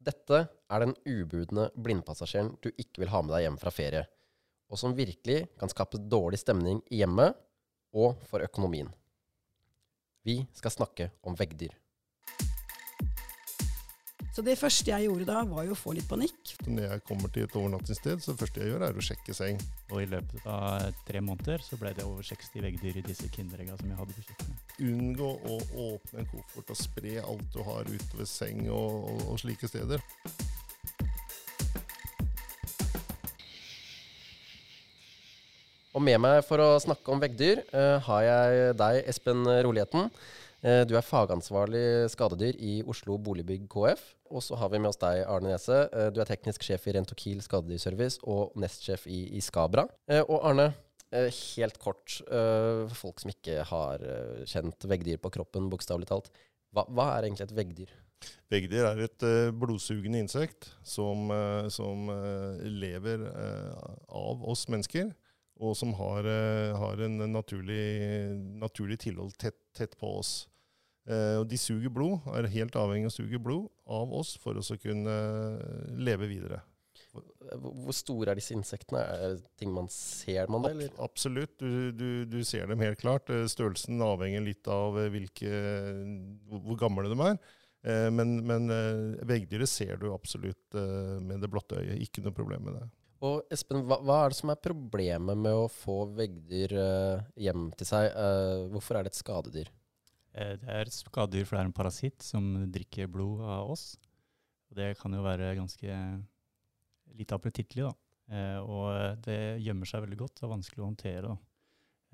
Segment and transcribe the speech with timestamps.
[0.00, 4.06] Dette er den ubudne blindpassasjeren du ikke vil ha med deg hjem fra ferie,
[4.72, 7.36] og som virkelig kan skape dårlig stemning i hjemmet
[7.92, 8.88] og for økonomien.
[10.24, 11.74] Vi skal snakke om veggdyr.
[14.30, 16.52] Så det første jeg gjorde da, var jo å få litt panikk.
[16.62, 19.58] Når jeg kommer til et overnattingssted, så det første jeg gjør, er å sjekke seng.
[19.90, 23.74] Og i løpet av tre måneder så ble det over 60 veggdyr i disse kinderegga
[23.80, 24.76] som jeg hadde på kjøkkenet.
[24.86, 25.58] Unngå å
[25.88, 30.06] åpne en koffert og spre alt du har utover seng og, og, og slike steder.
[35.90, 40.06] Og med meg for å snakke om veggdyr eh, har jeg deg, Espen Roligheten.
[40.60, 44.02] Eh, du er fagansvarlig skadedyr i Oslo Boligbygg KF.
[44.30, 45.86] Og så har vi med oss deg, Arne Nese.
[45.88, 49.86] Eh, du er teknisk sjef i Rentokil skadedyrservice og nestsjef i, i Skabra.
[50.10, 50.70] Eh, og Arne,
[51.10, 52.20] helt kort,
[52.94, 54.02] folk som ikke har
[54.46, 56.28] kjent veggdyr på kroppen, bokstavelig talt.
[56.70, 57.96] Hva, hva er egentlig et veggdyr?
[58.54, 59.26] Veggdyr er et
[59.58, 61.32] blodsugende insekt som,
[61.66, 62.12] som
[62.62, 65.10] lever av oss mennesker,
[65.60, 67.82] og som har, eh, har en naturlig,
[68.60, 70.48] naturlig tilhold tett, tett på oss.
[71.08, 74.56] Eh, og de suger blod, er helt avhengig av å suge blod av oss for
[74.56, 75.16] å kunne
[75.60, 76.62] eh, leve videre.
[77.10, 79.00] Hvor store er disse insektene?
[79.02, 80.70] Er det ting man ser, man det?
[80.76, 80.92] Eller?
[81.02, 83.26] Absolutt, du, du, du ser dem helt klart.
[83.50, 85.50] Størrelsen avhenger litt av hvilke,
[86.52, 87.40] hvor gamle de er.
[88.14, 88.70] Men, men
[89.26, 90.78] veggdyret ser du absolutt
[91.24, 91.98] med det blotte øyet.
[92.04, 92.86] Ikke noe problem med det.
[93.20, 97.68] Og Espen, hva, hva er det som er problemet med å få veggdyr uh, hjem
[97.76, 98.08] til seg?
[98.16, 99.68] Uh, hvorfor er det et skadedyr?
[100.32, 103.98] Eh, Det er et skadedyr, for det er en parasitt som drikker blod av oss.
[104.70, 105.98] Og det kan jo være ganske
[107.18, 107.92] lite appetittlig, da.
[108.30, 111.22] Eh, Og det gjemmer seg veldig godt, det er vanskelig å håndtere.
[111.34, 111.36] da.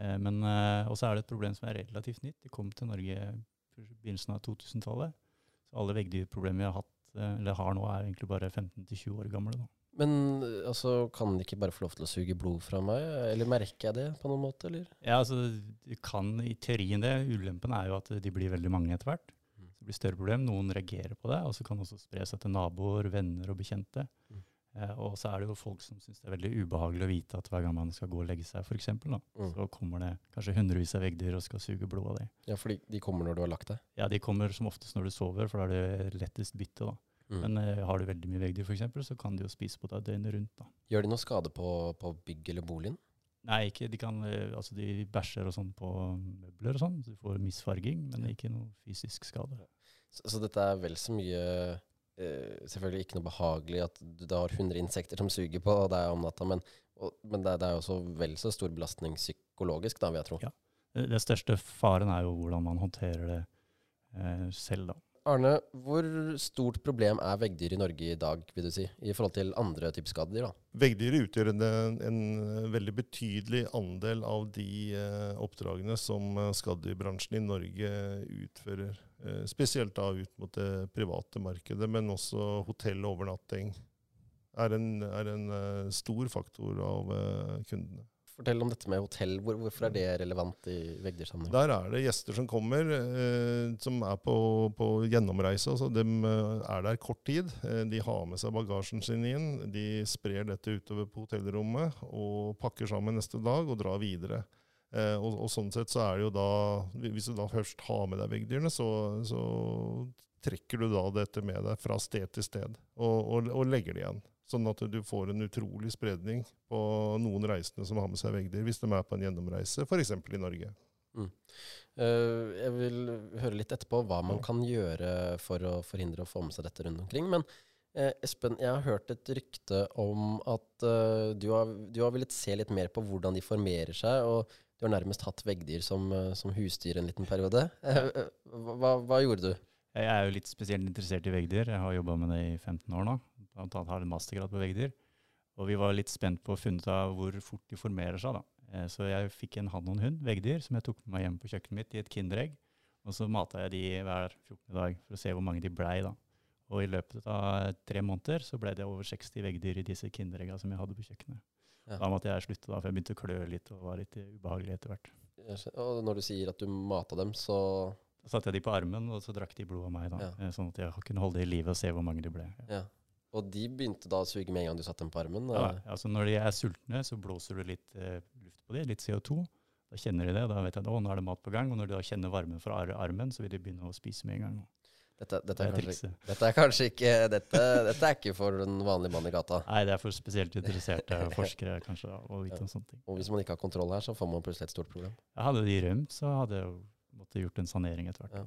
[0.00, 2.40] Eh, Men eh, også er det et problem som er relativt nytt.
[2.42, 3.20] Det kom til Norge
[3.76, 5.12] i begynnelsen av 2000-tallet.
[5.70, 9.30] Så alle veggdyrproblemer vi har hatt, eh, eller har nå, er egentlig bare 15-20 år
[9.30, 9.52] gamle.
[9.52, 9.66] da.
[9.96, 13.00] Men eh, altså, kan de ikke bare få lov til å suge blod fra meg?
[13.32, 14.84] Eller merker jeg det på noen måte, eller?
[15.00, 17.14] Ja, altså, du kan i teorien det.
[17.32, 19.32] Ulempen er jo at de blir veldig mange etter hvert.
[19.56, 19.70] Mm.
[19.78, 20.44] Det blir større problem.
[20.48, 23.58] Noen reagerer på det, og så kan det også spre seg til naboer, venner og
[23.62, 24.04] bekjente.
[24.32, 24.44] Mm.
[24.76, 27.38] Eh, og så er det jo folk som syns det er veldig ubehagelig å vite
[27.40, 29.50] at hver gang man skal gå og legge seg, f.eks., Mm.
[29.54, 32.28] så kommer det kanskje hundrevis av veggdyr og skal suge blod av deg.
[32.50, 33.80] Ja, for de kommer når du har lagt deg?
[33.96, 36.94] Ja, de kommer som oftest når du sover, for da er det lettest bytte, da.
[37.32, 37.40] Mm.
[37.42, 40.04] Men uh, har du veldig mye veggdyr, f.eks., så kan de jo spise på deg
[40.06, 40.68] døgnet rundt, da.
[40.92, 42.98] Gjør de noe skade på, på bygg eller boligen?
[43.46, 45.88] Nei, ikke, de kan, eh, altså de bæsjer og sånn på
[46.18, 49.58] møbler og sånn, så du får misfarging, men ikke noe fysisk skade.
[50.10, 51.42] Så, så dette er vel så mye
[51.76, 51.84] uh,
[52.66, 56.46] Selvfølgelig ikke noe behagelig at du har 100 insekter som suger på deg om natta,
[56.48, 56.62] men,
[56.98, 60.30] og, men det, det er jo også vel så stor belastning psykologisk, da, vil jeg
[60.30, 60.40] tro.
[60.42, 60.54] Ja.
[60.96, 63.42] Det største faren er jo hvordan man håndterer det
[64.16, 64.98] uh, selv, da.
[65.26, 66.06] Arne, hvor
[66.38, 69.90] stort problem er veggdyr i Norge i dag, vil du si, i forhold til andre
[69.94, 70.46] typer skadedyr?
[70.46, 70.52] da?
[70.84, 71.64] Veggdyr utgjør en,
[72.06, 72.20] en
[72.70, 77.90] veldig betydelig andel av de eh, oppdragene som eh, skadedyrbransjen i Norge
[78.44, 79.02] utfører.
[79.26, 83.74] Eh, spesielt da ut mot det private markedet, men også hotell og overnatting
[84.62, 88.06] er en, er en eh, stor faktor av eh, kundene.
[88.36, 89.38] Fortell om dette med hotell.
[89.40, 91.52] Hvor, hvorfor er det relevant i veggdyrsammenheng?
[91.54, 94.34] Der er det gjester som kommer, eh, som er på,
[94.76, 95.72] på gjennomreise.
[95.72, 97.48] Altså de er der kort tid.
[97.64, 99.48] Eh, de har med seg bagasjen sin inn.
[99.72, 104.44] De sprer dette utover på hotellrommet og pakker sammen neste dag og drar videre.
[104.92, 106.50] Eh, og, og sånn sett så er det jo da
[107.08, 108.86] Hvis du da først har med deg veggdyrene, så,
[109.26, 109.40] så
[110.44, 114.04] trekker du da dette med deg fra sted til sted og, og, og legger det
[114.04, 114.20] igjen.
[114.46, 116.80] Sånn at du får en utrolig spredning på
[117.18, 120.12] noen reisende som har med seg veggdyr, hvis de er på en gjennomreise, f.eks.
[120.14, 120.68] i Norge.
[121.96, 122.98] Eh, jeg vil
[123.40, 126.84] høre litt etterpå hva man kan gjøre for å forhindre å få med seg dette
[126.86, 127.30] rundt omkring.
[127.32, 127.42] Men
[127.96, 132.34] uh, Espen, jeg har hørt et rykte om at uh, du, har, du har villet
[132.34, 136.10] se litt mer på hvordan de formerer seg, og du har nærmest hatt veggdyr som,
[136.36, 137.62] som husdyr en liten periode.
[137.80, 139.64] Hva, hva gjorde du?
[139.96, 141.70] Jeg er jo litt spesielt interessert i veggdyr.
[141.72, 143.14] Jeg har jobba med det i 15 år nå.
[143.56, 144.92] Annet har en mastergrad på veggdyr.
[145.58, 148.34] Og vi var litt spent på å finne ut av hvor fort de formerer seg.
[148.34, 148.42] da.
[148.72, 151.22] Eh, Så jeg fikk en hann og en hund, veggdyr, som jeg tok med meg
[151.24, 152.56] hjem på kjøkkenet mitt i et Kinderegg.
[153.06, 154.74] Og så mata jeg de hver 14.
[154.74, 156.02] dag for å se hvor mange de blei.
[156.02, 156.14] da.
[156.68, 160.58] Og i løpet av tre måneder så ble det over 60 veggdyr i disse Kinderegga
[160.58, 161.40] som jeg hadde på kjøkkenet.
[161.86, 161.98] Ja.
[161.98, 164.74] Da måtte jeg slutte, da, for jeg begynte å klø litt og var litt ubehagelig
[164.74, 165.10] etter hvert.
[165.78, 167.94] Og når du sier at du mata dem, så
[168.26, 170.10] Da satte jeg de på armen, og så drakk de blod av meg.
[170.10, 170.30] da, Ja.
[170.46, 172.52] eh, Sånn at jeg kunne holde det i live og se hvor mange de ble.
[172.68, 172.82] Ja.
[173.36, 175.50] Og de begynte da å suge med en gang du satte dem på armen?
[175.52, 179.04] Ja, altså når de er sultne, så blåser du litt eh, luft på dem, litt
[179.04, 179.42] CO2.
[179.92, 181.70] Da kjenner de det, da vet jeg at nå er det mat på gang.
[181.70, 184.40] Og når de da kjenner varmen fra armen, så vil de begynne å spise med
[184.40, 184.56] en gang.
[185.16, 188.58] Dette, dette, Det er er kanskje, dette er kanskje ikke dette, dette er ikke for
[188.60, 189.62] den vanlige mann i gata.
[189.64, 193.00] Nei, det er for spesielt interesserte forskere kanskje og å vite om sånne ting.
[193.08, 195.14] Og hvis man ikke har kontroll her, så får man plutselig et stort problem.
[195.32, 196.74] Ja, hadde de rømt, så hadde jeg
[197.16, 198.42] måttet gjort en sanering etter hvert.
[198.42, 198.44] Ja.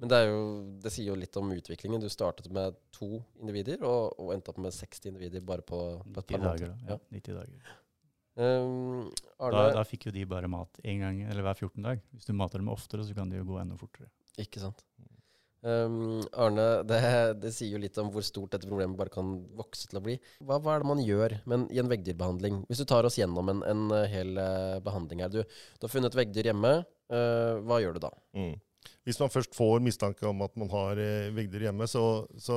[0.00, 0.42] Men det, er jo,
[0.84, 2.02] det sier jo litt om utviklingen.
[2.02, 6.22] Du startet med to individer, og, og endte opp med 60 individer bare på, på
[6.22, 6.96] et par dager, da.
[6.96, 7.74] Ja, 90 dager.
[8.36, 9.06] Um,
[9.40, 12.02] Da, Arne, da fikk jo de bare mat en gang, eller hver 14 dag.
[12.12, 14.10] Hvis du mater dem oftere, så kan de jo gå enda fortere.
[14.40, 14.84] ikke sant.
[15.66, 16.98] Um, Arne, det,
[17.42, 20.18] det sier jo litt om hvor stort dette problemet bare kan vokse til å bli.
[20.44, 22.60] Hva, hva er det man gjør men, i en veggdyrbehandling?
[22.68, 25.32] Hvis du tar oss gjennom en, en eh, hel eh, behandling her.
[25.32, 26.76] Du, du har funnet veggdyr hjemme.
[27.10, 28.12] Uh, hva gjør du da?
[28.36, 28.54] Mm.
[29.06, 32.04] Hvis man først får mistanke om at man har eh, veggdyr hjemme, så,
[32.40, 32.56] så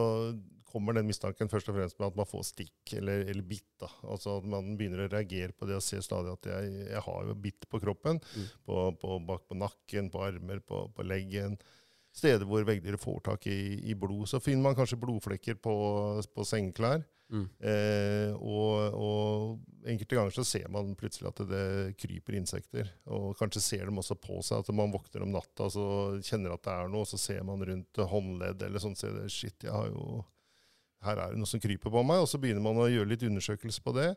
[0.69, 3.67] kommer den mistanken først og fremst med at man får stikk eller, eller bitt.
[3.81, 3.89] Da.
[4.05, 7.29] Altså at man begynner å reagere på det og ser stadig at jeg, jeg har
[7.29, 8.21] jo bitt på kroppen.
[8.35, 8.47] Mm.
[8.65, 11.57] På, på, bak på nakken, på armer, på, på leggen.
[12.15, 13.59] Steder hvor veggdyret får tak i,
[13.89, 14.27] i blod.
[14.29, 15.75] Så finner man kanskje blodflekker på,
[16.35, 17.05] på sengeklær.
[17.29, 17.45] Mm.
[17.61, 21.67] Eh, og, og enkelte ganger så ser man plutselig at det
[22.01, 22.89] kryper insekter.
[23.13, 25.85] Og kanskje ser dem også på seg at man våkner om natta så
[26.25, 29.57] kjenner at det er noe, og så ser man rundt håndledd eller sånn, ser shit,
[29.65, 30.23] jeg har jo
[31.05, 33.23] her er det noe som kryper på meg, og så begynner man å gjøre litt
[33.23, 34.09] undersøkelse på det.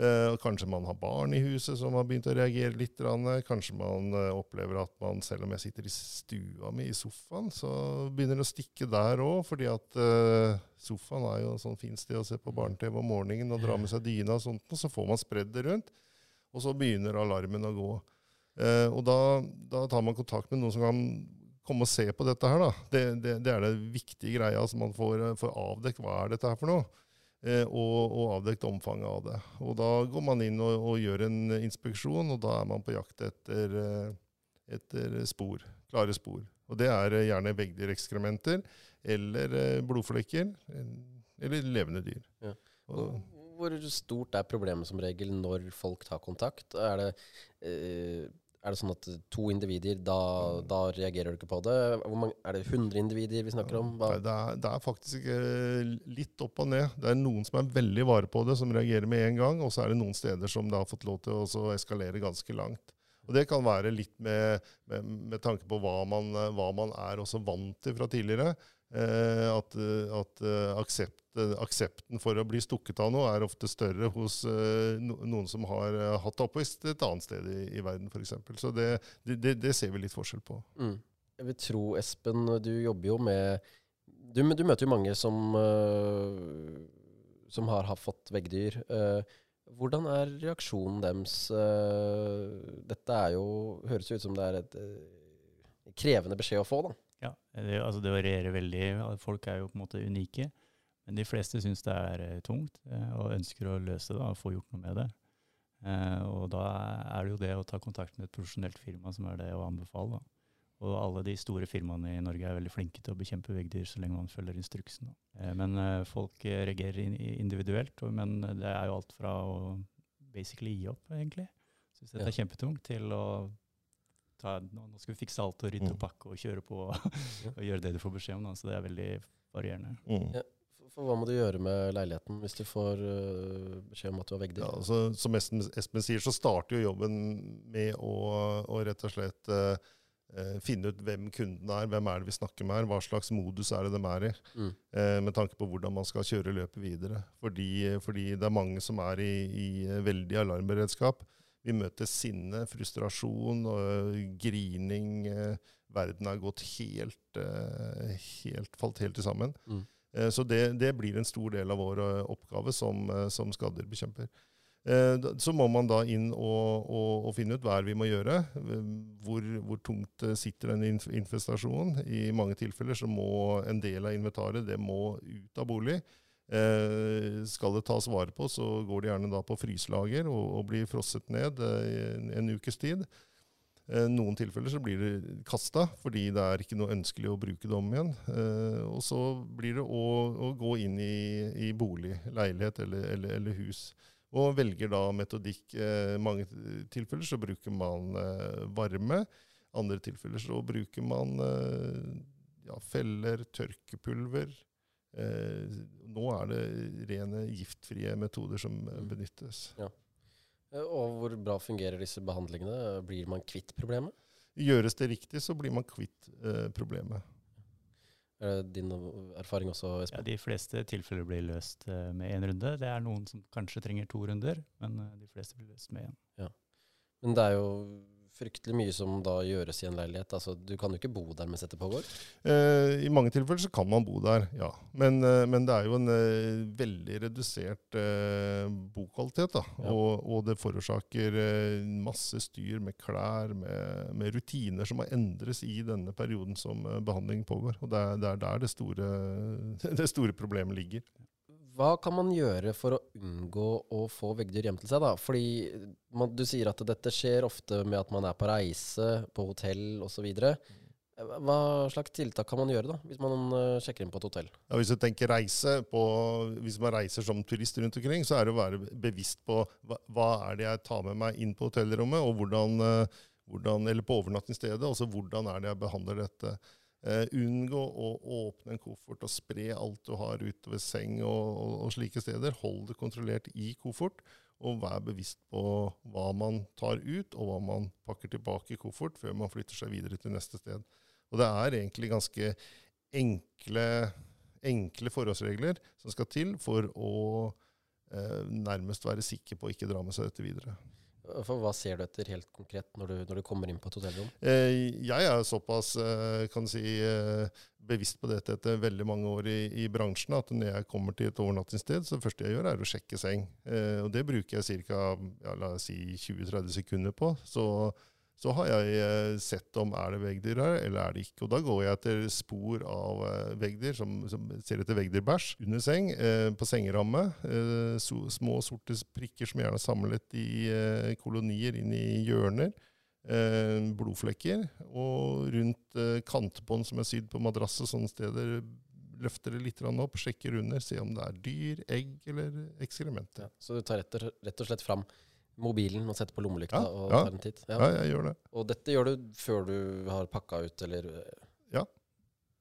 [0.00, 3.02] Eh, kanskje man har barn i huset som har begynt å reagere litt.
[3.44, 7.50] Kanskje man eh, opplever at man, selv om jeg sitter i stua mi i sofaen,
[7.52, 7.68] så
[8.08, 9.42] begynner det å stikke der òg.
[9.50, 13.12] Fordi at eh, sofaen er jo et sånn fint sted å se på barne-TV om
[13.12, 14.64] morgenen og dra med seg dyna og sånt.
[14.72, 15.92] Og så får man spredd det rundt,
[16.54, 17.90] og så begynner alarmen å gå.
[18.64, 19.18] Eh, og da,
[19.74, 21.02] da tar man kontakt med noen som kan
[21.66, 22.64] komme og se på dette her.
[22.64, 22.72] da.
[22.88, 26.48] Det, det, det er det viktige greia, så man får, får avdekket hva er dette
[26.48, 26.88] her for noe.
[27.40, 29.38] Eh, og, og avdekt omfanget av det.
[29.64, 32.92] Og Da går man inn og, og gjør en inspeksjon, og da er man på
[32.92, 34.10] jakt etter, eh,
[34.76, 35.64] etter spor.
[35.90, 36.42] Klare spor.
[36.70, 38.60] Og Det er eh, gjerne veggdyrekskrementer
[39.16, 40.52] eller blodflekker.
[41.40, 42.20] Eller levende dyr.
[42.44, 42.52] Ja.
[42.90, 46.76] Hvor stort er problemet som regel når folk tar kontakt?
[46.76, 47.08] Er det,
[47.64, 48.28] eh,
[48.60, 50.18] er det sånn at to individer, da,
[50.68, 51.76] da reagerer du ikke på det?
[52.12, 53.94] Mange, er det 100 individer vi snakker om?
[54.00, 55.28] Nei, det, er, det er faktisk
[56.18, 56.96] litt opp og ned.
[57.00, 59.62] Det er noen som er veldig vare på det, som reagerer med en gang.
[59.64, 62.92] Og så er det noen steder som har fått lov til å eskalere ganske langt.
[63.28, 64.60] Og Det kan være litt med,
[64.90, 68.52] med, med tanke på hva man, hva man er også vant til fra tidligere.
[68.90, 69.76] Eh, at
[70.18, 74.98] at eh, aksept, aksepten for å bli stukket av noe er ofte større hos eh,
[74.98, 78.34] noen som har eh, hatt oppvekst et annet sted i, i verden, f.eks.
[78.58, 78.88] Så det,
[79.24, 80.58] det, det, ser vi litt forskjell på.
[80.80, 80.96] Mm.
[81.40, 83.70] Jeg vil tro, Espen, du jobber jo med
[84.06, 86.74] Du, du møter jo mange som, uh,
[87.50, 88.76] som har, har fått veggdyr.
[88.90, 89.22] Uh,
[89.78, 91.46] hvordan er reaksjonen deres?
[91.50, 92.58] Uh,
[92.90, 93.46] dette er jo,
[93.88, 94.76] høres jo ut som det er et
[95.98, 96.92] krevende beskjed å få, da.
[97.20, 98.84] Ja, det, altså det varierer veldig.
[99.20, 100.50] Folk er jo på en måte unike.
[101.10, 104.36] Men de fleste syns det er eh, tungt eh, og ønsker å løse det og
[104.38, 105.08] få gjort noe med det.
[105.90, 106.60] Eh, og da
[107.16, 109.64] er det jo det å ta kontakt med et profesjonelt firma som er det å
[109.66, 110.20] anbefale.
[110.20, 110.36] Da.
[110.86, 113.98] Og alle de store firmaene i Norge er veldig flinke til å bekjempe veggdyr så
[114.00, 115.10] lenge man følger instruksen.
[115.40, 115.74] Eh, men
[116.08, 118.00] folk reagerer individuelt.
[118.14, 119.58] Men det er jo alt fra å
[120.32, 121.48] basically gi opp, egentlig.
[121.98, 122.30] Syns dette Ja.
[122.30, 123.50] er kjempetungt, til å
[124.38, 126.04] ta, nå skal vi fikse alt og rydde og Mm.
[126.06, 128.44] pakke og kjøre på og gjøre det du får beskjed om.
[128.44, 128.54] Da.
[128.54, 129.10] Så det er veldig
[129.52, 129.96] varierende.
[130.06, 130.30] Mm.
[130.38, 130.42] Ja.
[130.94, 134.34] For, hva må du gjøre med leiligheten hvis du får øh, beskjed om at du
[134.36, 134.64] har veggdyr?
[134.64, 137.16] Ja, altså, som Espen, Espen sier, så starter jo jobben
[137.70, 138.14] med å,
[138.66, 139.76] å rett og slett eh,
[140.34, 143.30] eh, finne ut hvem kunden er, hvem er det vi snakker med her, hva slags
[143.34, 144.70] modus er det de er i, Mm.
[144.98, 147.22] eh, med tanke på hvordan man skal kjøre løpet videre.
[147.42, 147.70] Fordi,
[148.02, 151.22] fordi det er mange som er i, i eh, veldig alarmberedskap.
[151.66, 155.26] Vi møter sinne, frustrasjon, og grining.
[155.28, 155.56] eh,
[155.90, 158.12] Verden har gått helt, eh,
[158.44, 159.50] helt falt helt til sammen.
[159.66, 159.80] Mm.
[160.16, 163.52] Eh, Så det, det blir en stor del av vår eh, oppgave som, eh, som
[163.52, 164.30] skadedyrbekjemper.
[165.36, 168.38] Så må man da inn og, og, og finne ut hva vi må gjøre.
[169.20, 171.98] Hvor, hvor tungt sitter den infestasjonen.
[172.08, 175.98] I mange tilfeller så må en del av inventaret det må ut av bolig.
[177.52, 180.88] Skal det tas vare på, så går det gjerne da på fryselager og, og blir
[180.88, 183.04] frosset ned eh, en ukes tid.
[183.90, 187.66] Eh, noen tilfeller så blir det kasta fordi det er ikke noe ønskelig å bruke
[187.66, 188.12] det om igjen.
[188.30, 189.18] Eh, og så
[189.58, 190.04] blir det å,
[190.48, 191.12] å gå inn i,
[191.68, 193.90] i bolig, leilighet eller, eller, eller hus.
[194.30, 195.74] Og velger da metodikk.
[195.74, 196.46] Eh, mange
[196.94, 198.12] tilfeller så bruker man
[198.78, 199.24] varme.
[199.74, 201.34] Andre tilfeller så bruker man
[202.66, 204.52] ja, feller, tørkepulver.
[205.18, 205.78] Eh,
[206.10, 206.60] nå er det
[207.10, 209.08] rene giftfrie metoder som Mm.
[209.10, 209.72] benyttes.
[209.78, 209.88] Eh,
[210.78, 213.00] Og hvor bra fungerer disse behandlingene?
[213.06, 214.14] Blir man kvitt problemet?
[214.60, 217.22] Gjøres det riktig, så blir man kvitt eh, problemet.
[218.40, 218.92] Er det din
[219.36, 222.76] erfaring også, Ja, de fleste tilfeller blir løst eh, med én runde.
[222.80, 226.08] Det er noen som kanskje trenger to runder, men eh, de fleste blir løst med
[226.08, 226.50] én.
[227.20, 227.66] Men det er jo
[228.40, 230.34] fryktelig mye som da gjøres i en leilighet.
[230.36, 232.06] Altså, du kan jo ikke bo der mens dette pågår.
[232.44, 234.70] Eh, I mange tilfeller så kan man bo der, ja.
[234.96, 238.66] Men, eh, men det er jo en eh, veldig redusert eh,
[238.96, 239.54] bokvalitet.
[239.58, 239.64] da.
[239.84, 239.94] Ja.
[239.94, 245.64] Og, og det forårsaker eh, masse styr med klær, med, med rutiner som må endres
[245.66, 247.78] i denne perioden som eh, behandlingen pågår.
[247.80, 249.10] Og det er, det er der det store,
[250.00, 251.04] det store problemet ligger.
[251.80, 255.00] Hva kan man gjøre for å unngå å få veggdyr hjem til seg?
[255.00, 255.14] da?
[255.16, 255.46] Fordi
[256.12, 260.02] man, Du sier at dette skjer ofte med at man er på reise, på hotell
[260.04, 260.28] osv.
[261.20, 261.56] Hva
[261.92, 264.50] slags tiltak kan man gjøre da, hvis man eh, sjekker inn på et hotell?
[264.68, 266.02] Ja, hvis du tenker reise på,
[266.64, 270.00] hvis man reiser som turist rundt omkring, så er det å være bevisst på hva,
[270.08, 273.20] hva er det jeg tar med meg inn på hotellrommet, og hvordan, eh,
[273.52, 276.54] hvordan, eller på overnattingsstedet, og hvordan er det jeg behandler dette.
[277.00, 278.08] Eh, unngå å
[278.42, 282.56] åpne en koffert og spre alt du har utover seng og, og, og slike steder.
[282.60, 284.20] Hold det kontrollert i koffert,
[284.60, 285.62] og vær bevisst på
[286.12, 289.94] hva man tar ut, og hva man pakker tilbake i koffert før man flytter seg
[289.94, 290.84] videre til neste sted.
[291.30, 292.52] Og det er egentlig ganske
[293.16, 293.86] enkle,
[294.66, 297.14] enkle forholdsregler som skal til for å
[297.48, 300.76] uh, nærmest være sikker på å ikke dra med seg dette videre.
[301.46, 303.98] For Hva ser du etter helt konkret når du, når du kommer inn på et
[304.00, 304.28] hotellrom?
[304.40, 309.48] Eh, jeg er såpass eh, kan si, eh, bevisst på dette etter veldig mange år
[309.50, 312.70] i, i bransjen at når jeg kommer til et overnattingssted, så det første jeg gjør,
[312.70, 313.46] er å sjekke seng.
[314.04, 315.00] Og det bruker jeg ca.
[315.46, 317.32] Ja, si 20-30 sekunder på.
[317.42, 317.64] Så,
[318.40, 321.44] så har jeg eh, sett om er det veggdyr her, eller er det ikke.
[321.44, 325.82] Og da går jeg etter spor av eh, veggdyr, som, som ser etter veggdyrbæsj under
[325.84, 327.26] seng, eh, på sengeramme.
[327.44, 332.72] Eh, so, små sorte prikker som gjerne er samlet i eh, kolonier inn i hjørner.
[333.28, 334.64] Eh, blodflekker.
[334.88, 338.60] Og rundt kantbånd som er sydd på madrass og sånne steder,
[339.20, 343.50] løfter det litt opp, sjekker under, ser om det er dyr, egg eller ekskrementer.
[343.50, 345.04] Ja, så du tar rett og, rett og slett fram
[345.62, 347.22] mobilen og setter på lommelykta Ja, og ja.
[347.24, 347.62] tar en titt?
[347.68, 347.78] Ja.
[347.78, 348.34] Ja, jeg gjør det.
[348.52, 349.76] Og dette gjør du før du
[350.10, 351.08] har pakka ut, eller
[351.74, 351.84] Ja,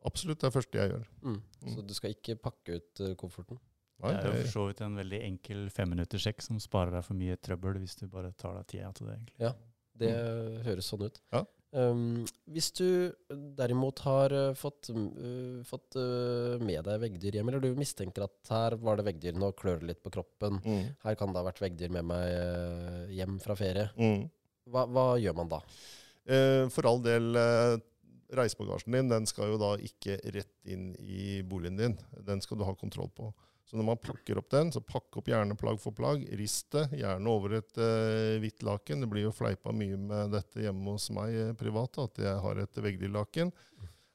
[0.07, 1.07] Absolutt det er det første jeg gjør.
[1.25, 1.33] mm.
[1.63, 1.73] Mm.
[1.75, 3.59] Så du skal ikke pakke ut uh, kofferten?
[3.99, 7.19] Nei, det er jo for så vidt en veldig enkel femminutterssjekk som sparer deg for
[7.19, 9.15] mye trøbbel hvis du bare tar deg tida til det.
[9.17, 9.35] egentlig.
[9.43, 9.51] Ja,
[9.99, 10.11] Det
[10.69, 11.19] høres sånn ut.
[11.35, 11.41] Ja.
[11.71, 13.11] Um, hvis du
[13.59, 18.49] derimot har uh, fått, uh, fått uh, med deg veggdyr hjem, eller du mistenker at
[18.49, 20.95] her var det veggdyr, nå klør det litt på kroppen, Mm.
[21.05, 24.25] her kan det ha vært veggdyr med meg hjem fra ferie, Mm.
[24.73, 25.61] hva, hva gjør man da?
[26.73, 27.37] For all del,
[28.33, 31.95] reisebagasjen din den skal jo da ikke rett inn i boligen din.
[32.25, 33.31] Den skal du ha kontroll på.
[33.69, 36.23] Så når man pakker opp den, så pakk opp gjerne plagg for plagg.
[36.39, 39.03] Rist det, gjerne over et eh, hvitt laken.
[39.03, 42.63] Det blir jo fleipa mye med dette hjemme hos meg eh, privat, at jeg har
[42.63, 43.53] et veggdyrlaken.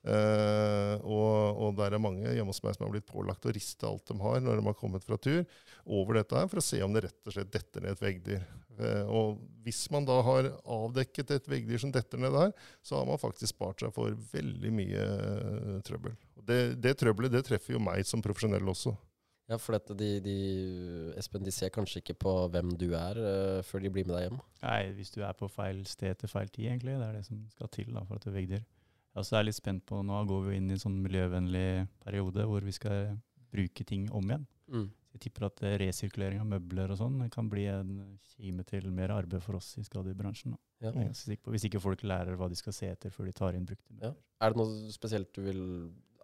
[0.05, 3.87] Eh, og, og der er mange hjemme hos meg som har blitt pålagt å riste
[3.89, 5.47] alt de har når de har kommet fra tur,
[5.87, 8.45] over dette her, for å se om det rett og slett detter ned et veggdyr.
[8.75, 13.09] Eh, og hvis man da har avdekket et veggdyr som detter ned der, så har
[13.09, 16.19] man faktisk spart seg for veldig mye eh, trøbbel.
[16.45, 18.99] Det, det trøbbelet det treffer jo meg som profesjonell også.
[19.51, 20.37] Ja, for de, de,
[21.21, 24.25] Espen, de ser kanskje ikke på hvem du er uh, før de blir med deg
[24.29, 24.39] hjem.
[24.63, 26.97] Nei, hvis du er på feil sted til feil tid, egentlig.
[26.97, 28.65] Det er det som skal til da, for at du veggdyr.
[28.65, 32.47] Jeg også er litt spent på, Nå går vi inn i en sånn miljøvennlig periode
[32.51, 33.13] hvor vi skal
[33.55, 34.47] bruke ting om igjen.
[34.73, 34.89] Mm.
[35.15, 37.93] Jeg tipper at eh, resirkulering av møbler og sånn kan bli en
[38.33, 40.57] kime til mer arbeid for oss i skadebransjen.
[40.83, 40.91] Ja.
[40.91, 44.11] Hvis ikke folk lærer hva de skal se etter før de tar inn brukte Ja.
[44.11, 44.17] møbler.
[44.43, 45.63] Er det noe spesielt du vil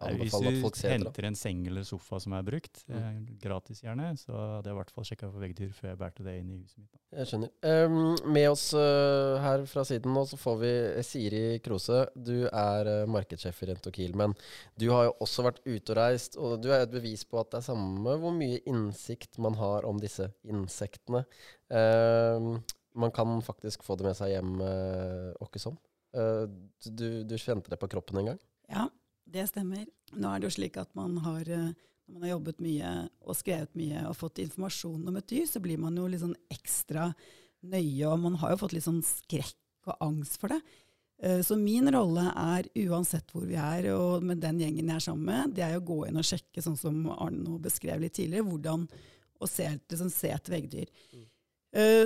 [0.01, 2.95] Hvis anbefale at folk du ser henter en seng eller sofa som er brukt, Mm.
[2.97, 6.23] eh, gratis gjerne, så hadde jeg i hvert fall sjekka for veggdyr før jeg bærte
[6.25, 6.91] det inn i huset mitt.
[6.91, 6.99] da.
[7.19, 7.51] Jeg skjønner.
[7.61, 10.71] Um, med oss uh, her fra siden nå så får vi
[11.03, 12.01] Siri Krose.
[12.15, 14.33] Du er uh, markedssjef i Rentokil, men
[14.77, 17.51] du har jo også vært ute og reist, og du er et bevis på at
[17.51, 21.25] det er samme hvor mye innsikt man har om disse insektene.
[21.69, 22.61] Um,
[22.93, 25.77] man kan faktisk få det med seg hjem uh, åkke som.
[26.11, 26.43] Uh,
[26.83, 28.41] du, du kjente det på kroppen en gang?
[28.71, 28.89] Ja,
[29.31, 29.85] det stemmer.
[30.13, 31.71] Nå er det jo slik at man har, eh,
[32.07, 32.91] når man har jobbet mye
[33.23, 36.37] og skrevet mye og fått informasjon om et dyr, så blir man jo litt sånn
[36.51, 37.11] ekstra
[37.61, 40.61] nøye, og man har jo fått litt sånn skrekk og angst for det.
[41.21, 45.07] Eh, Så min rolle er, uansett hvor vi er, og med den gjengen jeg er
[45.07, 48.47] sammen med, det er å gå inn og sjekke, sånn som Arne beskrev litt tidligere,
[48.49, 48.87] hvordan
[49.41, 50.89] å se, liksom, se et veggdyr.
[51.13, 51.27] Mm.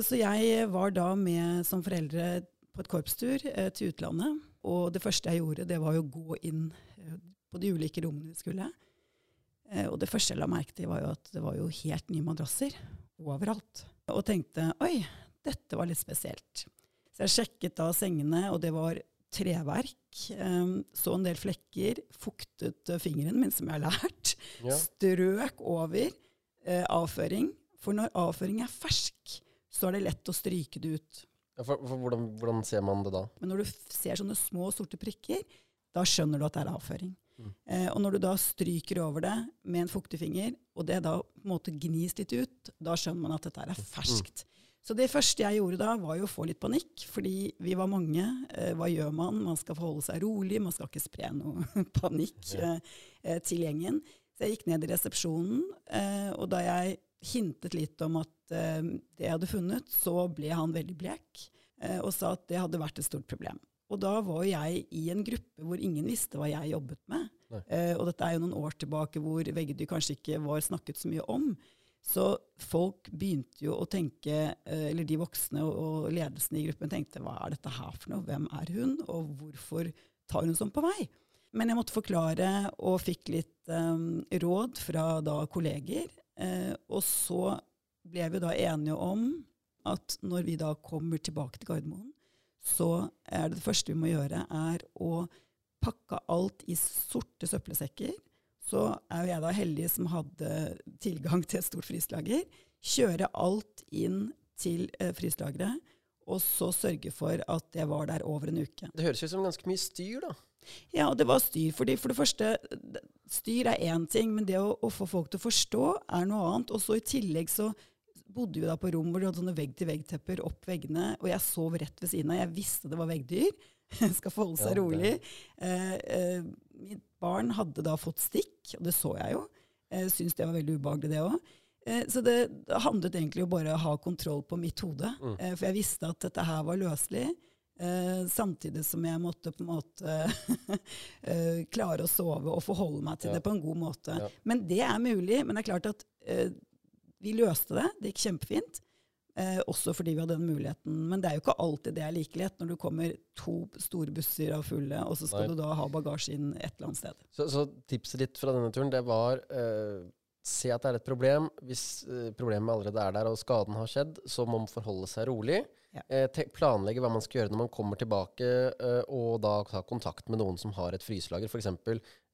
[0.06, 4.44] Så jeg var da med som foreldre på et korpstur eh, til utlandet.
[4.66, 6.95] Og det første jeg gjorde, det var å gå inn eh,
[7.56, 8.68] på de ulike rommene vi skulle.
[9.72, 12.12] Eh, og det første jeg la merke til, var jo at det var jo helt
[12.14, 12.76] nye madrasser
[13.24, 13.86] overalt.
[14.12, 15.00] Og tenkte oi,
[15.46, 16.66] dette var litt spesielt.
[17.16, 19.00] Så jeg sjekket da sengene, og det var
[19.36, 19.96] treverk.
[20.36, 22.04] eh, så en del flekker.
[22.20, 24.36] Fuktet eh, fingeren min, som jeg har lært.
[24.64, 24.76] Ja.
[24.80, 26.06] Strøk over
[26.66, 27.54] eh, avføring.
[27.82, 31.26] For når avføring er fersk, så er det lett å stryke det ut.
[31.56, 33.26] Ja, For, for hvordan, hvordan ser man det da?
[33.40, 35.44] Men når du ser sånne små sorte prikker,
[35.96, 37.14] da skjønner du at det er avføring.
[37.36, 37.54] Mm.
[37.68, 39.36] Eh, og når du da stryker over det
[39.68, 43.26] med en fuktig finger, og det da på en måte gnis litt ut, da skjønner
[43.26, 44.46] man at dette er ferskt.
[44.86, 47.90] Så det første jeg gjorde da, var jo å få litt panikk, fordi vi var
[47.90, 48.22] mange.
[48.54, 49.42] Eh, hva gjør man?
[49.48, 51.66] Man skal forholde seg rolig, man skal ikke spre noe
[52.00, 52.78] panikk eh,
[53.26, 53.98] eh, til gjengen.
[54.36, 58.92] Så jeg gikk ned i resepsjonen, eh, og da jeg hintet litt om at eh,
[59.18, 61.50] det jeg hadde funnet, så ble han veldig blek
[62.00, 63.58] og sa at det hadde vært et stort problem.
[63.94, 67.28] Og da var jeg i en gruppe hvor ingen visste hva jeg jobbet med.
[67.70, 71.12] Eh, og dette er jo noen år tilbake hvor veggdyr kanskje ikke var snakket så
[71.12, 71.52] mye om.
[72.06, 72.26] Så
[72.62, 77.22] folk begynte jo å tenke, eh, eller de voksne og, og ledelsen i gruppen tenkte
[77.26, 79.90] hva er dette her for noe, hvem er hun, og hvorfor
[80.30, 81.08] tar hun sånn på vei?
[81.56, 82.50] Men jeg måtte forklare
[82.84, 86.10] og fikk litt eh, råd fra da kolleger.
[86.36, 87.56] Eh, og så
[88.06, 89.30] ble vi da enige om
[89.90, 92.12] at når vi da kommer tilbake til Gardermoen,
[92.66, 95.26] så er det det første vi må gjøre, er å
[95.86, 98.16] pakke alt i sorte søppelsekker.
[98.66, 100.54] Så er jo jeg da heldig som hadde
[101.04, 102.42] tilgang til et stort fryslager.
[102.86, 105.94] Kjøre alt inn til eh, fryslageret,
[106.26, 108.90] og så sørge for at det var der over en uke.
[108.90, 110.34] Det høres ut som ganske mye styr, da.
[110.96, 111.70] Ja, og det var styr.
[111.78, 112.56] Fordi for det første,
[113.30, 115.84] styr er én ting, men det å, å få folk til å forstå
[116.18, 116.74] er noe annet.
[116.74, 117.70] Og så i tillegg så
[118.34, 121.76] bodde jo da på rom hvor de hadde sånne vegg-til-vegg-tepper opp veggene, og jeg sov
[121.82, 122.42] rett ved siden av.
[122.44, 123.52] Jeg visste det var veggdyr.
[124.18, 125.12] Skal forholde seg Ja, rolig.
[125.62, 126.48] Eh, eh,
[126.90, 129.46] mitt barn hadde da fått stikk, og det så jeg jo.
[129.94, 131.38] Jeg Syns det var veldig ubehagelig, det òg.
[131.86, 132.38] Eh, så det,
[132.82, 135.12] handlet egentlig om bare å ha kontroll på mitt hode.
[135.22, 135.36] Mm.
[135.38, 137.28] Eh, for jeg visste at dette her var løselig.
[137.76, 140.14] Eh, samtidig som jeg måtte på en måte
[141.30, 143.38] eh, klare å sove og forholde meg til Ja.
[143.38, 144.16] det på en god måte.
[144.20, 144.30] Ja.
[144.48, 145.42] Men det er mulig.
[145.46, 146.50] Men det er klart at eh,
[147.26, 147.88] vi løste det.
[148.00, 148.82] Det gikk kjempefint.
[149.36, 151.00] Eh, også fordi vi hadde den muligheten.
[151.12, 154.14] Men det er jo ikke alltid det er like lett når du kommer to store
[154.16, 155.56] busser av fulle, og så skal Nei.
[155.56, 157.26] du da ha bagasje inn et eller annet sted.
[157.36, 160.06] Så, så tipset ditt fra denne turen, det var eh,
[160.46, 161.50] se at det er et problem.
[161.68, 165.28] Hvis eh, problemet allerede er der og skaden har skjedd, så må man forholde seg
[165.32, 165.66] rolig.
[165.96, 166.04] Ja.
[166.08, 170.32] Eh, planlegge hva man skal gjøre når man kommer tilbake, eh, og da ta kontakt
[170.32, 171.72] med noen som har et fryselager, f.eks.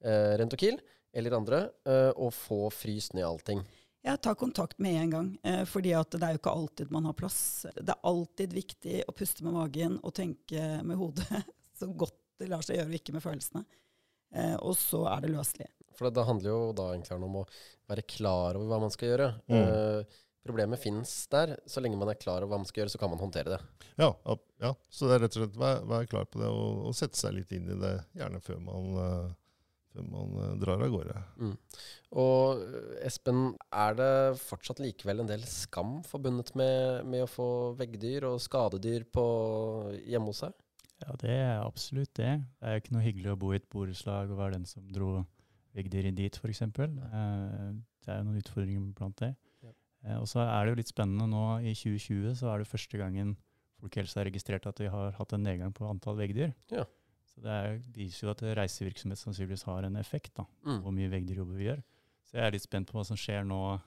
[0.06, 0.78] Eh, Rentokil
[1.18, 3.66] eller andre, eh, og få fryst ned allting.
[4.02, 5.28] Ja, ta kontakt med en gang.
[5.44, 7.42] Eh, fordi at det er jo ikke alltid man har plass.
[7.76, 11.44] Det er alltid viktig å puste med magen og tenke med hodet
[11.80, 13.62] så godt det lar seg gjøre, og ikke med følelsene.
[14.34, 15.70] Eh, og så er det løselig.
[15.94, 17.48] For det, det handler jo da egentlig om å
[17.92, 19.28] være klar over hva man skal gjøre.
[19.52, 19.58] Mm.
[19.60, 21.56] Eh, problemet fins der.
[21.70, 23.60] Så lenge man er klar over hva man skal gjøre, så kan man håndtere det.
[24.02, 24.10] Ja,
[24.64, 24.74] ja.
[24.90, 27.36] så det er rett og slett være, være klar på det og, og sette seg
[27.38, 29.28] litt inn i det, gjerne før man, eh,
[29.92, 31.20] før man eh, drar av gårde.
[31.42, 31.54] Mm.
[32.24, 33.44] Og øh, Espen,
[33.84, 37.50] er det fortsatt likevel en del skam forbundet med, med å få
[37.80, 39.26] veggdyr og skadedyr på,
[40.08, 40.58] hjemme hos seg?
[41.02, 42.34] Ja, det er absolutt det.
[42.60, 44.86] Det er jo ikke noe hyggelig å bo i et borettslag og være den som
[44.94, 45.22] dro
[45.78, 46.62] veggdyr inn dit, f.eks.
[46.62, 49.32] Eh, det er jo noen utfordringer blant det.
[49.64, 49.74] Ja.
[50.06, 53.02] Eh, og så er det jo litt spennende nå, i 2020 så er det første
[53.02, 53.38] gangen
[53.82, 56.52] Folkehelsa har registrert at vi har hatt en nedgang på antall veggdyr.
[56.70, 56.86] Ja.
[57.42, 60.82] Det er, viser jo at reisevirksomhet sannsynligvis har en effekt, da, Mm.
[60.84, 61.82] hvor mye veggdyrjobber vi gjør.
[62.30, 63.82] Så jeg er litt spent på hva som skjer nå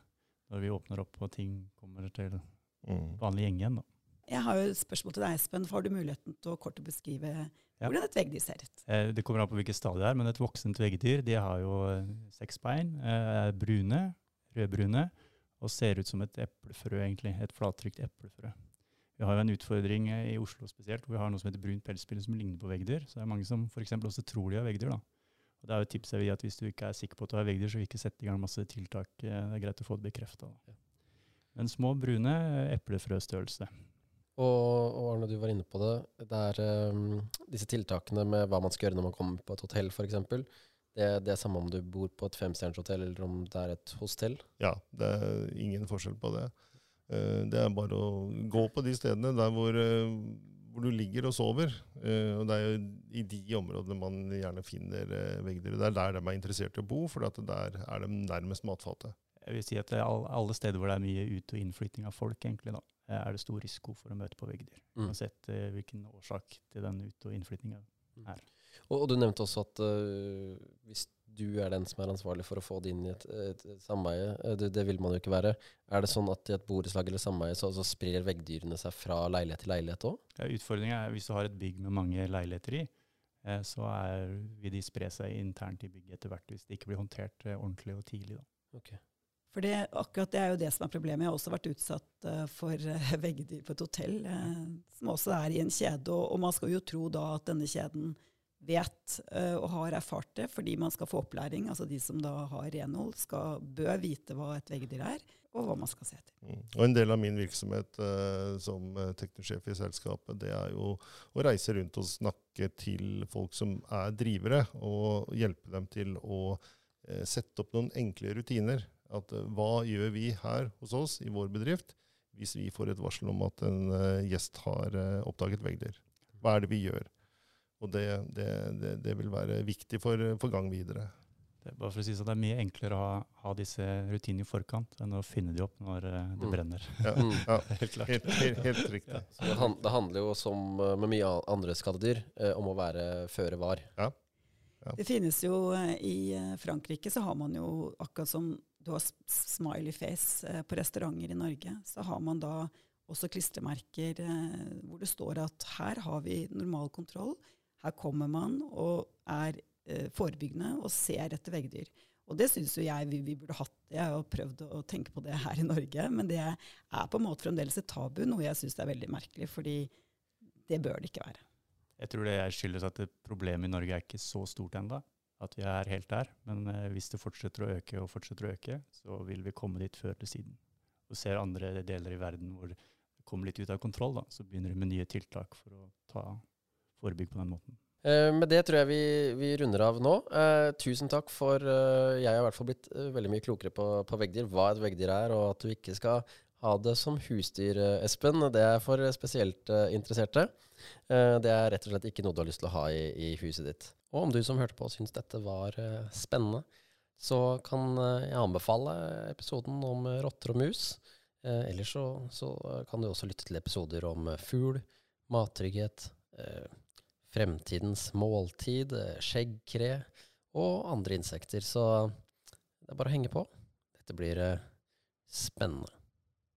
[0.50, 2.40] når vi åpner opp og ting kommer til
[2.86, 3.16] Mm.
[3.18, 3.76] vanlig gjeng igjen.
[3.76, 3.82] da.
[4.28, 5.64] Jeg har jo et spørsmål til deg, Espen.
[5.70, 7.88] Har du muligheten til å kort beskrive Ja.
[7.88, 8.82] hvordan et veggdyr ser ut?
[8.88, 11.58] Eh, Det kommer an på hvilket stadie det er, men et voksent veggdyr de har
[11.60, 14.14] jo eh, seks bein, eh, er brune,
[14.56, 15.10] rødbrune,
[15.62, 17.40] og ser ut som et eplefrø, egentlig.
[17.40, 18.52] Et flattrykt eplefrø.
[19.14, 21.62] Vi har jo en utfordring eh, i Oslo spesielt, hvor vi har noe som heter
[21.62, 23.04] brunt pelsbill som ligner på veggdyr.
[23.06, 23.94] Så det er mange som f.eks.
[24.00, 24.90] også tror de har veggdyr.
[24.90, 24.98] da.
[25.62, 27.16] Og Det er jo et tips jeg vil gi at hvis du ikke er sikker
[27.18, 29.10] på at du har veggdyr, så vil ikke sette i gang masse tiltak.
[29.22, 30.50] Eh, Det er greit å få det bekrefta.
[31.54, 33.70] Men små, brune eh, eplefrøstørrelse.
[34.34, 35.94] Og, og Arne, du var inne på det.
[36.26, 39.62] Det er um, disse tiltakene med hva man skal gjøre når man kommer på et
[39.62, 40.16] hotell, f.eks.
[40.94, 43.94] Det, det er samme om du bor på et femstjerners eller om det er et
[44.00, 44.34] hostell.
[44.62, 46.48] Ja, det er ingen forskjell på det.
[47.10, 50.08] Eh, Det er bare å gå på de stedene der hvor, eh,
[50.72, 51.72] hvor du ligger og sover.
[52.02, 52.78] Eh, Og det er jo
[53.12, 55.06] i de områdene man gjerne finner
[55.44, 55.76] veggdyr.
[55.78, 58.64] Det er der de er interessert i å bo, for at der er de nærmest
[58.64, 59.12] matfatet.
[59.46, 61.60] Jeg vil si at det er all- alle steder hvor det er mye ut- og
[61.60, 64.80] innflytting av folk, egentlig, da, er det stor risiko for å møte på veggdyr.
[64.96, 65.06] Mm.
[65.08, 67.82] Uansett hvilken årsak til den ut- og innflyttinga.
[68.90, 71.06] Og, og du nevnte også at uh, hvis
[71.36, 73.84] du er den som er ansvarlig for å få det inn i et, et, et
[73.84, 75.54] sameie, øh, det, det vil man jo ikke være.
[75.94, 79.22] Er det sånn at i et borettslag eller sameie så, så sprer veggdyrene seg fra
[79.32, 80.20] leilighet til leilighet òg?
[80.38, 82.84] Ja, Utfordringa er hvis du har et bygg med mange leiligheter i,
[83.46, 86.92] eh, så er, vil de spre seg internt i bygget etter hvert hvis det ikke
[86.92, 88.38] blir håndtert eh, ordentlig og tidlig.
[88.38, 88.48] Da.
[88.80, 89.02] Okay.
[89.54, 91.22] For det, akkurat det er jo det som er problemet.
[91.22, 94.64] Jeg har også vært utsatt uh, for uh, veggdyr på et hotell, uh,
[94.98, 96.10] som også er i en kjede.
[96.10, 98.16] Og, og, man skal jo tro da at denne kjeden
[98.66, 101.68] vet uh, og har erfart det, fordi man skal få opplæring.
[101.72, 105.24] Altså de som da har renhold, skal, bør vite hva et veggdyr er,
[105.54, 106.34] og hva man skal se etter.
[106.42, 106.62] Mm.
[106.76, 110.94] Og En del av min virksomhet uh, som teknisk sjef i selskapet, det er jo
[110.96, 116.56] å reise rundt og snakke til folk som er drivere, og hjelpe dem til å
[117.28, 118.80] sette opp noen enkle rutiner
[119.14, 121.96] at eh, hva gjør vi her hos oss i vår bedrift
[122.38, 126.00] hvis vi får et varsel om at en uh, gjest har uh, oppdaget veggdyr?
[126.42, 127.04] Hva er det vi gjør?
[127.84, 128.48] Og det, det,
[128.80, 131.06] det, det vil være viktig for, for gang videre.
[131.64, 134.44] Det, bare for å si så, det er mye enklere å ha, ha disse rutinene
[134.44, 136.52] i forkant enn å finne de opp når uh, det mm.
[136.52, 136.90] brenner.
[137.04, 137.32] Ja, mm.
[137.38, 137.60] ja.
[137.80, 139.22] helt, helt, helt, helt, riktig.
[139.40, 139.70] Ja.
[139.70, 142.24] Det, handler jo som med mye andre skadedyr
[142.56, 143.80] om å være føre var.
[144.00, 144.10] Ja.
[144.98, 148.50] Det finnes jo I Frankrike så har man jo akkurat som
[148.84, 152.68] du har smiley face eh, på restauranter i Norge, så har man da
[153.08, 157.34] også klistremerker eh, hvor det står at her har vi normal kontroll.
[157.84, 161.88] Her kommer man og er eh, forebyggende og ser etter veggdyr.
[162.32, 163.74] Og det syns jo jeg vi, vi, burde hatt.
[163.92, 167.26] Jeg har prøvd å tenke på det her i Norge, men det er på en
[167.26, 169.82] måte fremdeles et tabu, noe jeg syns er veldig merkelig, fordi
[170.70, 171.44] det bør det ikke være.
[172.00, 175.02] Jeg tror det skyldes at problemet i Norge er ikke så stort ennå
[175.44, 176.30] at vi er helt der.
[176.48, 179.82] Men eh, hvis det fortsetter å øke og fortsetter å øke, så vil vi komme
[179.82, 180.56] dit før eller siden.
[181.10, 182.78] Og ser andre deler i verden hvor det
[183.28, 186.24] kommer litt ut av kontroll, da, så begynner de med nye tiltak for å ta
[187.04, 187.78] forebygg på den måten.
[188.04, 189.04] Eh, med det tror jeg vi,
[189.40, 190.12] vi runder av nå.
[190.28, 193.72] Eh, tusen takk for eh, Jeg har i hvert fall blitt eh, veldig mye klokere
[193.72, 196.20] på, på veggdyr, hva et veggdyr er, og at du ikke skal
[196.64, 198.44] ha det som husdyr, eh, Espen.
[198.52, 200.50] Det er for spesielt interesserte.
[201.08, 203.28] det er rett og slett ikke noe du har lyst til å ha i, i
[203.40, 203.86] huset ditt.
[204.12, 205.76] Og om du som hørte på syns dette var
[206.12, 206.64] spennende,
[207.16, 207.94] så kan
[208.26, 208.94] jeg anbefale
[209.30, 210.82] episoden om rotter og mus.
[211.46, 212.50] ellers så, så,
[212.90, 214.80] kan du også lytte til episoder om fugl,
[215.32, 216.10] mattrygghet,
[217.34, 219.98] fremtidens måltid, skjeggkre
[220.54, 221.64] og andre insekter.
[221.66, 223.44] Så det er bare å henge på.
[223.98, 224.40] Dette blir
[225.30, 226.03] spennende.